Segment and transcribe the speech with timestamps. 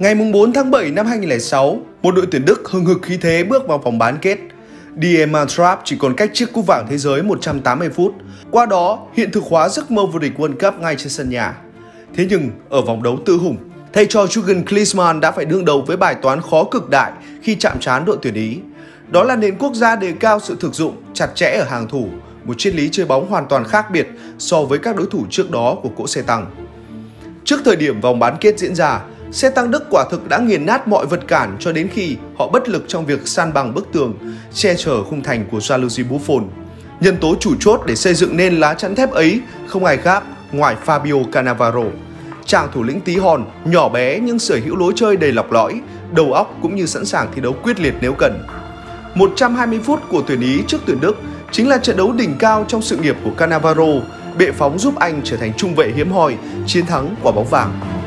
[0.00, 3.66] Ngày 4 tháng 7 năm 2006, một đội tuyển Đức hừng hực khí thế bước
[3.66, 4.38] vào vòng bán kết.
[5.02, 8.14] Diemer Trap chỉ còn cách chiếc cúp vàng thế giới 180 phút.
[8.50, 11.56] Qua đó, hiện thực hóa giấc mơ vô địch World Cup ngay trên sân nhà.
[12.14, 13.56] Thế nhưng, ở vòng đấu tư hùng,
[13.92, 17.12] thầy trò Jurgen Klinsmann đã phải đương đầu với bài toán khó cực đại
[17.42, 18.58] khi chạm trán đội tuyển Ý.
[19.08, 22.08] Đó là nền quốc gia đề cao sự thực dụng, chặt chẽ ở hàng thủ,
[22.44, 24.08] một triết lý chơi bóng hoàn toàn khác biệt
[24.38, 26.46] so với các đối thủ trước đó của cỗ xe tăng.
[27.44, 29.00] Trước thời điểm vòng bán kết diễn ra,
[29.32, 32.48] xe tăng Đức quả thực đã nghiền nát mọi vật cản cho đến khi họ
[32.48, 34.14] bất lực trong việc san bằng bức tường,
[34.54, 36.44] che chở khung thành của Jalousie Buffon.
[37.00, 40.22] Nhân tố chủ chốt để xây dựng nên lá chắn thép ấy không ai khác
[40.52, 41.84] ngoài Fabio Cannavaro.
[42.44, 45.80] Chàng thủ lĩnh tí hon, nhỏ bé nhưng sở hữu lối chơi đầy lọc lõi,
[46.12, 48.46] đầu óc cũng như sẵn sàng thi đấu quyết liệt nếu cần.
[49.14, 51.16] 120 phút của tuyển Ý trước tuyển Đức
[51.52, 53.86] chính là trận đấu đỉnh cao trong sự nghiệp của Cannavaro,
[54.38, 57.99] bệ phóng giúp anh trở thành trung vệ hiếm hoi, chiến thắng quả bóng vàng.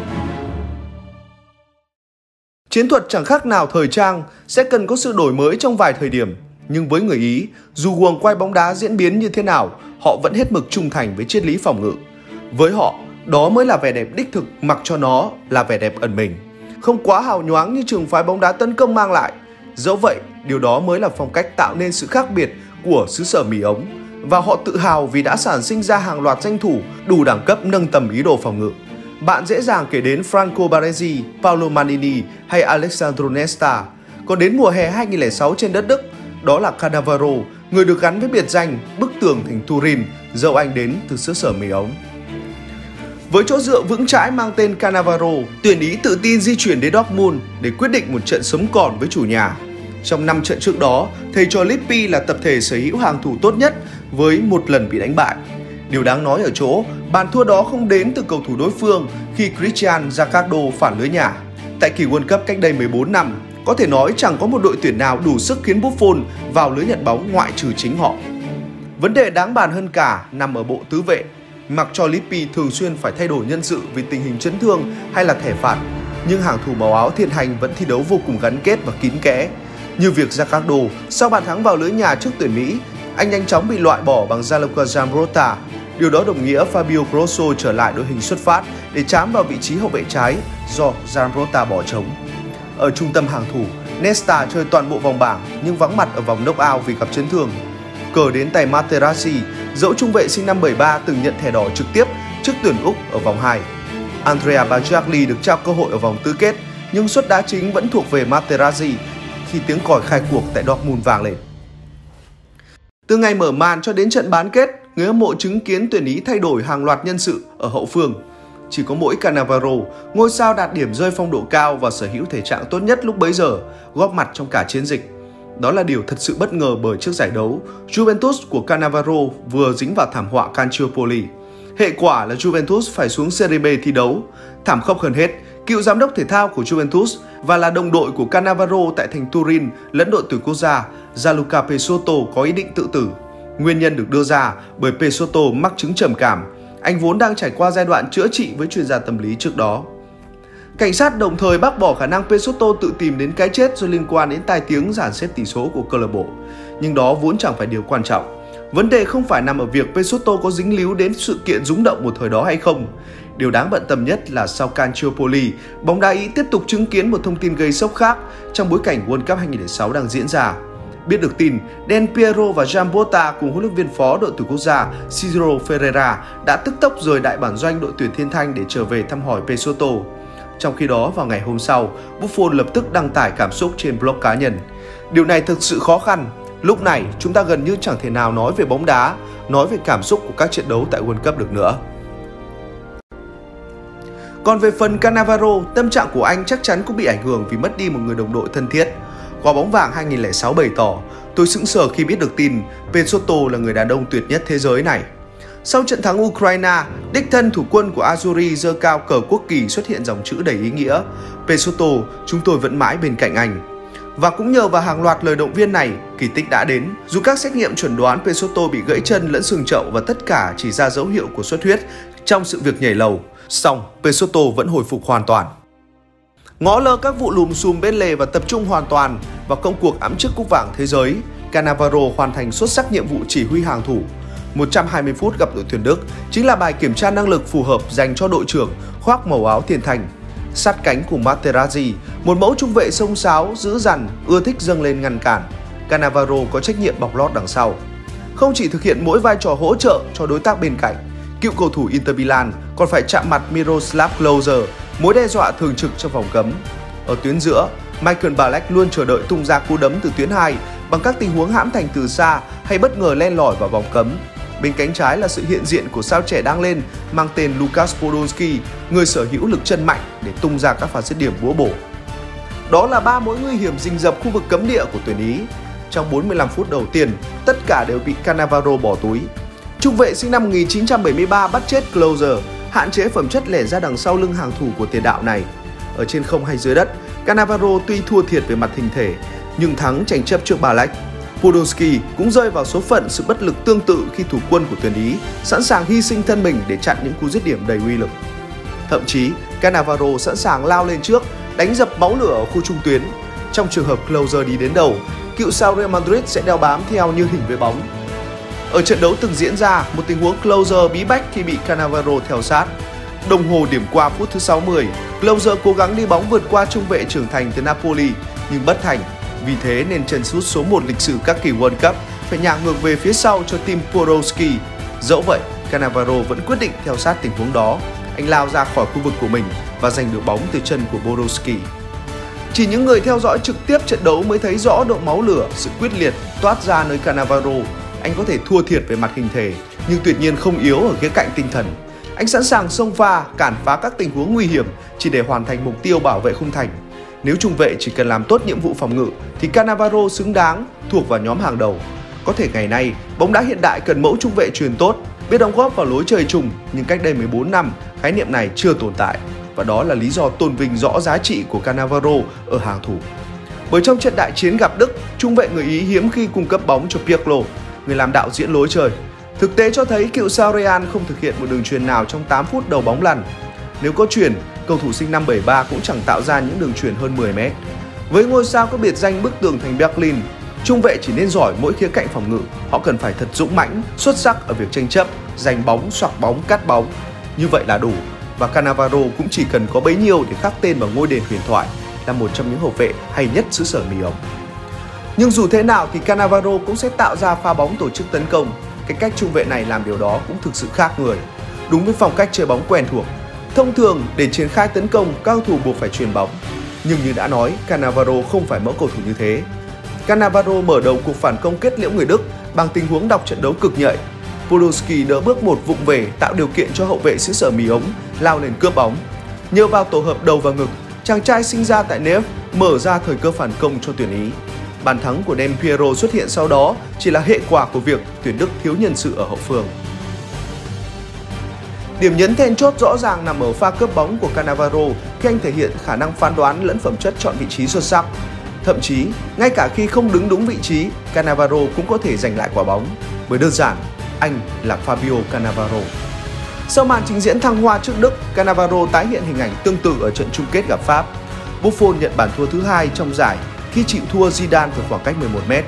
[2.74, 5.94] Chiến thuật chẳng khác nào thời trang, sẽ cần có sự đổi mới trong vài
[5.94, 6.36] thời điểm.
[6.70, 10.18] Nhưng với người Ý, dù guồng quay bóng đá diễn biến như thế nào, họ
[10.24, 11.92] vẫn hết mực trung thành với triết lý phòng ngự.
[12.58, 12.94] Với họ,
[13.26, 16.36] đó mới là vẻ đẹp đích thực mặc cho nó là vẻ đẹp ẩn mình.
[16.82, 19.34] Không quá hào nhoáng như trường phái bóng đá tấn công mang lại.
[19.76, 20.16] Dẫu vậy,
[20.48, 22.54] điều đó mới là phong cách tạo nên sự khác biệt
[22.84, 23.86] của xứ sở mì ống
[24.22, 27.44] và họ tự hào vì đã sản sinh ra hàng loạt danh thủ đủ đẳng
[27.46, 28.72] cấp nâng tầm ý đồ phòng ngự.
[29.26, 33.84] Bạn dễ dàng kể đến Franco Baresi, Paolo Maldini hay Alessandro Nesta.
[34.26, 36.02] Còn đến mùa hè 2006 trên đất Đức,
[36.44, 37.34] đó là Cannavaro,
[37.72, 41.34] người được gắn với biệt danh bức tường thành Turin, dẫu anh đến từ xứ
[41.34, 41.92] sở mì ống.
[43.32, 45.32] Với chỗ dựa vững chãi mang tên Cannavaro,
[45.64, 49.00] tuyển Ý tự tin di chuyển đến Dortmund để quyết định một trận sống còn
[49.00, 49.58] với chủ nhà.
[50.04, 53.38] Trong 5 trận trước đó, thầy trò Lippi là tập thể sở hữu hàng thủ
[53.42, 53.74] tốt nhất
[54.12, 55.36] với một lần bị đánh bại.
[55.94, 59.08] Điều đáng nói ở chỗ, bàn thua đó không đến từ cầu thủ đối phương
[59.36, 61.34] khi Christian Zaccardo phản lưới nhà.
[61.80, 64.76] Tại kỳ World Cup cách đây 14 năm, có thể nói chẳng có một đội
[64.82, 66.24] tuyển nào đủ sức khiến Buffon
[66.54, 68.14] vào lưới nhận bóng ngoại trừ chính họ.
[69.00, 71.24] Vấn đề đáng bàn hơn cả nằm ở bộ tứ vệ.
[71.70, 74.96] Mặc cho Lippi thường xuyên phải thay đổi nhân sự vì tình hình chấn thương
[75.14, 75.78] hay là thẻ phạt,
[76.30, 78.94] nhưng hàng thủ màu áo thiên hành vẫn thi đấu vô cùng gắn kết và
[79.02, 79.50] kín kẽ.
[79.98, 82.78] Như việc Zaccardo sau bàn thắng vào lưới nhà trước tuyển Mỹ,
[83.16, 85.56] anh nhanh chóng bị loại bỏ bằng Gianluca Zambrotta
[86.00, 89.44] Điều đó đồng nghĩa Fabio Grosso trở lại đội hình xuất phát để chám vào
[89.44, 90.38] vị trí hậu vệ trái
[90.76, 92.10] do Zambrotta bỏ trống.
[92.78, 93.66] Ở trung tâm hàng thủ,
[94.02, 97.30] Nesta chơi toàn bộ vòng bảng nhưng vắng mặt ở vòng knock-out vì gặp chấn
[97.30, 97.50] thương.
[98.14, 99.40] Cờ đến tay Materazzi,
[99.76, 102.08] dẫu trung vệ sinh năm 73 từng nhận thẻ đỏ trực tiếp
[102.44, 103.60] trước tuyển Úc ở vòng 2.
[104.24, 106.56] Andrea Baggio được trao cơ hội ở vòng tứ kết
[106.92, 108.94] nhưng suất đá chính vẫn thuộc về Materazzi
[109.52, 111.36] khi tiếng còi khai cuộc tại Dortmund vang lên.
[113.08, 116.06] Từ ngày mở màn cho đến trận bán kết, người hâm mộ chứng kiến tuyển
[116.06, 118.14] Ý thay đổi hàng loạt nhân sự ở hậu phương.
[118.70, 119.72] Chỉ có mỗi Cannavaro,
[120.14, 123.06] ngôi sao đạt điểm rơi phong độ cao và sở hữu thể trạng tốt nhất
[123.06, 123.60] lúc bấy giờ,
[123.94, 125.10] góp mặt trong cả chiến dịch.
[125.60, 129.14] Đó là điều thật sự bất ngờ bởi trước giải đấu, Juventus của Cannavaro
[129.52, 131.24] vừa dính vào thảm họa Calciopoli.
[131.78, 134.24] Hệ quả là Juventus phải xuống Serie B thi đấu.
[134.66, 135.32] Thảm khốc hơn hết,
[135.68, 139.26] cựu giám đốc thể thao của Juventus và là đồng đội của Cannavaro tại thành
[139.32, 143.08] Turin lẫn đội tuyển quốc gia, Gianluca Pesotto có ý định tự tử.
[143.60, 146.44] Nguyên nhân được đưa ra bởi Pesotto mắc chứng trầm cảm.
[146.82, 149.58] Anh vốn đang trải qua giai đoạn chữa trị với chuyên gia tâm lý trước
[149.58, 149.84] đó.
[150.78, 153.88] Cảnh sát đồng thời bác bỏ khả năng Pesotto tự tìm đến cái chết do
[153.88, 156.26] liên quan đến tai tiếng giản xếp tỷ số của câu lạc bộ.
[156.82, 158.44] Nhưng đó vốn chẳng phải điều quan trọng.
[158.72, 161.84] Vấn đề không phải nằm ở việc Pesotto có dính líu đến sự kiện rúng
[161.84, 162.88] động một thời đó hay không.
[163.38, 167.12] Điều đáng bận tâm nhất là sau Calciopoli, bóng đá Ý tiếp tục chứng kiến
[167.12, 168.18] một thông tin gây sốc khác
[168.54, 170.56] trong bối cảnh World Cup 2006 đang diễn ra.
[171.08, 171.60] Biết được tin,
[171.90, 176.16] Den Piero và Giambotta cùng huấn luyện viên phó đội tuyển quốc gia Ciro Ferreira
[176.46, 179.22] đã tức tốc rời đại bản doanh đội tuyển Thiên Thanh để trở về thăm
[179.22, 179.88] hỏi Pesotto.
[180.60, 184.00] Trong khi đó, vào ngày hôm sau, Buffon lập tức đăng tải cảm xúc trên
[184.00, 184.60] blog cá nhân.
[185.12, 186.26] Điều này thực sự khó khăn.
[186.62, 189.16] Lúc này, chúng ta gần như chẳng thể nào nói về bóng đá,
[189.50, 191.78] nói về cảm xúc của các trận đấu tại World Cup được nữa.
[194.44, 197.58] Còn về phần Cannavaro, tâm trạng của anh chắc chắn cũng bị ảnh hưởng vì
[197.58, 198.93] mất đi một người đồng đội thân thiết.
[199.44, 201.00] Quả bóng vàng 2006 bày tỏ,
[201.36, 202.62] tôi sững sờ khi biết được tin
[202.94, 205.04] Pesotto là người đàn ông tuyệt nhất thế giới này.
[205.64, 209.68] Sau trận thắng Ukraine, đích thân thủ quân của Azuri dơ cao cờ quốc kỳ
[209.68, 211.02] xuất hiện dòng chữ đầy ý nghĩa
[211.48, 211.86] Pesotto,
[212.26, 213.60] chúng tôi vẫn mãi bên cạnh anh.
[214.18, 216.90] Và cũng nhờ vào hàng loạt lời động viên này, kỳ tích đã đến.
[217.08, 220.26] Dù các xét nghiệm chuẩn đoán Pesotto bị gãy chân lẫn xương chậu và tất
[220.26, 221.80] cả chỉ ra dấu hiệu của xuất huyết
[222.26, 225.48] trong sự việc nhảy lầu, song Pesotto vẫn hồi phục hoàn toàn.
[226.64, 229.76] Ngó lơ các vụ lùm xùm bên lề và tập trung hoàn toàn vào công
[229.82, 231.16] cuộc ẵm chức cúp vàng thế giới,
[231.52, 233.98] Cannavaro hoàn thành xuất sắc nhiệm vụ chỉ huy hàng thủ.
[234.56, 236.00] 120 phút gặp đội tuyển Đức
[236.32, 239.46] chính là bài kiểm tra năng lực phù hợp dành cho đội trưởng khoác màu
[239.46, 240.08] áo tiền thành.
[240.54, 241.94] sát cánh cùng Materazzi,
[242.24, 245.42] một mẫu trung vệ sông sáo, dữ dằn, ưa thích dâng lên ngăn cản.
[245.90, 247.76] Cannavaro có trách nhiệm bọc lót đằng sau.
[248.36, 250.96] Không chỉ thực hiện mỗi vai trò hỗ trợ cho đối tác bên cạnh,
[251.42, 254.58] cựu cầu thủ Inter Milan còn phải chạm mặt Miroslav Klose,
[255.00, 256.52] mối đe dọa thường trực trong vòng cấm.
[257.08, 257.68] Ở tuyến giữa,
[258.02, 260.56] Michael Ballack luôn chờ đợi tung ra cú đấm từ tuyến 2
[260.90, 263.86] bằng các tình huống hãm thành từ xa hay bất ngờ len lỏi vào vòng
[263.94, 264.18] cấm.
[264.62, 266.82] Bên cánh trái là sự hiện diện của sao trẻ đang lên
[267.12, 268.60] mang tên Lukas Podolski,
[268.90, 271.70] người sở hữu lực chân mạnh để tung ra các pha dứt điểm búa bổ.
[272.72, 275.40] Đó là ba mối nguy hiểm rình rập khu vực cấm địa của tuyển Ý.
[275.90, 277.12] Trong 45 phút đầu tiên,
[277.46, 279.20] tất cả đều bị Cannavaro bỏ túi.
[279.80, 282.38] Trung vệ sinh năm 1973 bắt chết Closer,
[282.74, 285.44] hạn chế phẩm chất lẻ ra đằng sau lưng hàng thủ của tiền đạo này.
[285.98, 286.90] Ở trên không hay dưới đất,
[287.26, 289.14] Cannavaro tuy thua thiệt về mặt hình thể,
[289.58, 290.92] nhưng thắng tranh chấp trước Balak.
[291.42, 294.76] Podolski cũng rơi vào số phận sự bất lực tương tự khi thủ quân của
[294.82, 297.80] tuyển Ý sẵn sàng hy sinh thân mình để chặn những cú dứt điểm đầy
[297.86, 298.10] uy lực.
[298.90, 299.32] Thậm chí,
[299.62, 301.24] Cannavaro sẵn sàng lao lên trước,
[301.58, 303.02] đánh dập máu lửa ở khu trung tuyến.
[303.52, 304.96] Trong trường hợp Closer đi đến đầu,
[305.38, 307.82] cựu sao Real Madrid sẽ đeo bám theo như hình với bóng.
[308.74, 312.12] Ở trận đấu từng diễn ra, một tình huống Closer bí bách khi bị Cannavaro
[312.28, 312.66] theo sát.
[313.30, 314.88] Đồng hồ điểm qua phút thứ 60,
[315.22, 318.10] Closer cố gắng đi bóng vượt qua trung vệ trưởng thành từ Napoli
[318.52, 319.00] nhưng bất thành.
[319.46, 321.96] Vì thế nên chân sút số 1 lịch sử các kỳ World Cup
[322.30, 324.50] phải nhả ngược về phía sau cho team Podolski.
[325.02, 325.40] Dẫu vậy,
[325.72, 327.80] Cannavaro vẫn quyết định theo sát tình huống đó.
[328.16, 329.44] Anh lao ra khỏi khu vực của mình
[329.82, 331.56] và giành được bóng từ chân của Borowski.
[332.54, 335.48] Chỉ những người theo dõi trực tiếp trận đấu mới thấy rõ độ máu lửa,
[335.56, 337.83] sự quyết liệt toát ra nơi Cannavaro.
[338.04, 339.54] Anh có thể thua thiệt về mặt hình thể,
[339.88, 341.66] nhưng tuyệt nhiên không yếu ở khía cạnh tinh thần.
[342.16, 344.66] Anh sẵn sàng xông pha, cản phá các tình huống nguy hiểm
[344.98, 346.70] chỉ để hoàn thành mục tiêu bảo vệ khung thành.
[347.24, 349.08] Nếu trung vệ chỉ cần làm tốt nhiệm vụ phòng ngự
[349.40, 351.80] thì Cannavaro xứng đáng thuộc vào nhóm hàng đầu.
[352.26, 354.96] Có thể ngày nay, bóng đá hiện đại cần mẫu trung vệ truyền tốt,
[355.30, 357.72] biết đóng góp vào lối chơi chung, nhưng cách đây 14 năm,
[358.02, 359.18] khái niệm này chưa tồn tại.
[359.56, 362.14] Và đó là lý do tôn vinh rõ giá trị của Cannavaro
[362.48, 362.94] ở hàng thủ.
[363.72, 366.62] Bởi trong trận đại chiến gặp Đức, trung vệ người Ý hiếm khi cung cấp
[366.68, 367.36] bóng cho Pirlo,
[367.86, 368.90] người làm đạo diễn lối chơi.
[369.40, 372.24] Thực tế cho thấy cựu sao Real không thực hiện một đường truyền nào trong
[372.24, 373.24] 8 phút đầu bóng lăn.
[373.82, 374.34] Nếu có chuyển,
[374.68, 377.52] cầu thủ sinh năm 73 cũng chẳng tạo ra những đường truyền hơn 10 mét.
[378.10, 380.16] Với ngôi sao có biệt danh bức tường thành Berlin,
[380.64, 382.40] trung vệ chỉ nên giỏi mỗi khía cạnh phòng ngự,
[382.72, 385.08] họ cần phải thật dũng mãnh, xuất sắc ở việc tranh chấp,
[385.38, 386.92] giành bóng, xoạc bóng, cắt bóng.
[387.38, 387.92] Như vậy là đủ.
[388.40, 391.42] Và Cannavaro cũng chỉ cần có bấy nhiêu để khắc tên vào ngôi đền huyền
[391.48, 391.68] thoại,
[392.08, 394.14] là một trong những hậu vệ hay nhất xứ sở mì ống.
[395.18, 398.26] Nhưng dù thế nào thì Cannavaro cũng sẽ tạo ra pha bóng tổ chức tấn
[398.30, 398.52] công.
[398.88, 401.18] Cái cách trung vệ này làm điều đó cũng thực sự khác người.
[401.72, 403.06] Đúng với phong cách chơi bóng quen thuộc,
[403.56, 406.30] Thông thường, để triển khai tấn công, các cầu thủ buộc phải truyền bóng.
[406.84, 409.42] Nhưng như đã nói, Cannavaro không phải mẫu cầu thủ như thế.
[410.08, 412.22] Cannavaro mở đầu cuộc phản công kết liễu người Đức
[412.56, 413.98] bằng tình huống đọc trận đấu cực nhạy.
[414.50, 417.68] Podolski đỡ bước một vụng về tạo điều kiện cho hậu vệ xứ sở mì
[417.68, 417.84] ống
[418.20, 418.96] lao lên cướp bóng.
[419.52, 420.70] Nhờ vào tổ hợp đầu và ngực,
[421.04, 422.22] chàng trai sinh ra tại Nef
[422.54, 424.32] mở ra thời cơ phản công cho tuyển Ý.
[424.84, 428.00] Bàn thắng của Del Piero xuất hiện sau đó chỉ là hệ quả của việc
[428.24, 429.68] tuyển Đức thiếu nhân sự ở hậu phương.
[432.00, 434.86] Điểm nhấn then chốt rõ ràng nằm ở pha cướp bóng của Cannavaro
[435.20, 437.84] khi anh thể hiện khả năng phán đoán lẫn phẩm chất chọn vị trí xuất
[437.84, 438.06] sắc.
[438.64, 439.06] Thậm chí,
[439.38, 442.64] ngay cả khi không đứng đúng vị trí, Cannavaro cũng có thể giành lại quả
[442.64, 442.86] bóng.
[443.30, 443.78] Bởi đơn giản,
[444.20, 445.80] anh là Fabio Cannavaro.
[446.70, 449.96] Sau màn trình diễn thăng hoa trước Đức, Cannavaro tái hiện hình ảnh tương tự
[450.02, 451.06] ở trận chung kết gặp Pháp.
[451.64, 453.38] Buffon nhận bàn thua thứ hai trong giải
[453.74, 455.66] khi chịu thua Zidane với khoảng cách 11 mét.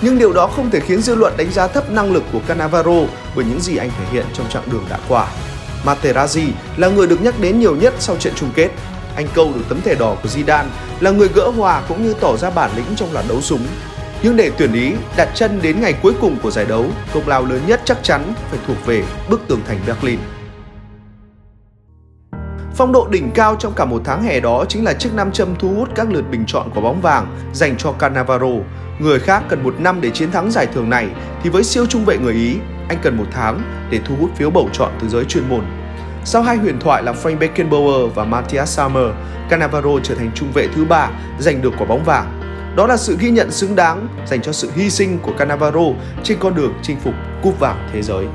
[0.00, 3.00] Nhưng điều đó không thể khiến dư luận đánh giá thấp năng lực của Cannavaro
[3.36, 5.26] bởi những gì anh thể hiện trong chặng đường đã qua.
[5.84, 8.68] Materazzi là người được nhắc đến nhiều nhất sau trận chung kết.
[9.16, 10.66] Anh câu được tấm thẻ đỏ của Zidane
[11.00, 13.66] là người gỡ hòa cũng như tỏ ra bản lĩnh trong loạt đấu súng.
[14.22, 17.44] Nhưng để tuyển Ý đặt chân đến ngày cuối cùng của giải đấu, công lao
[17.44, 20.18] lớn nhất chắc chắn phải thuộc về bức tường thành Berlin.
[22.76, 25.48] Phong độ đỉnh cao trong cả một tháng hè đó chính là chiếc nam châm
[25.58, 28.50] thu hút các lượt bình chọn của bóng vàng dành cho Cannavaro.
[28.98, 31.08] Người khác cần một năm để chiến thắng giải thưởng này
[31.42, 32.56] thì với siêu trung vệ người Ý,
[32.88, 35.64] anh cần một tháng để thu hút phiếu bầu chọn từ giới chuyên môn.
[36.24, 39.10] Sau hai huyền thoại là Frank Beckenbauer và Matthias Sammer,
[39.48, 42.40] Cannavaro trở thành trung vệ thứ ba giành được quả bóng vàng.
[42.76, 45.84] Đó là sự ghi nhận xứng đáng dành cho sự hy sinh của Cannavaro
[46.22, 48.26] trên con đường chinh phục cúp vàng thế giới.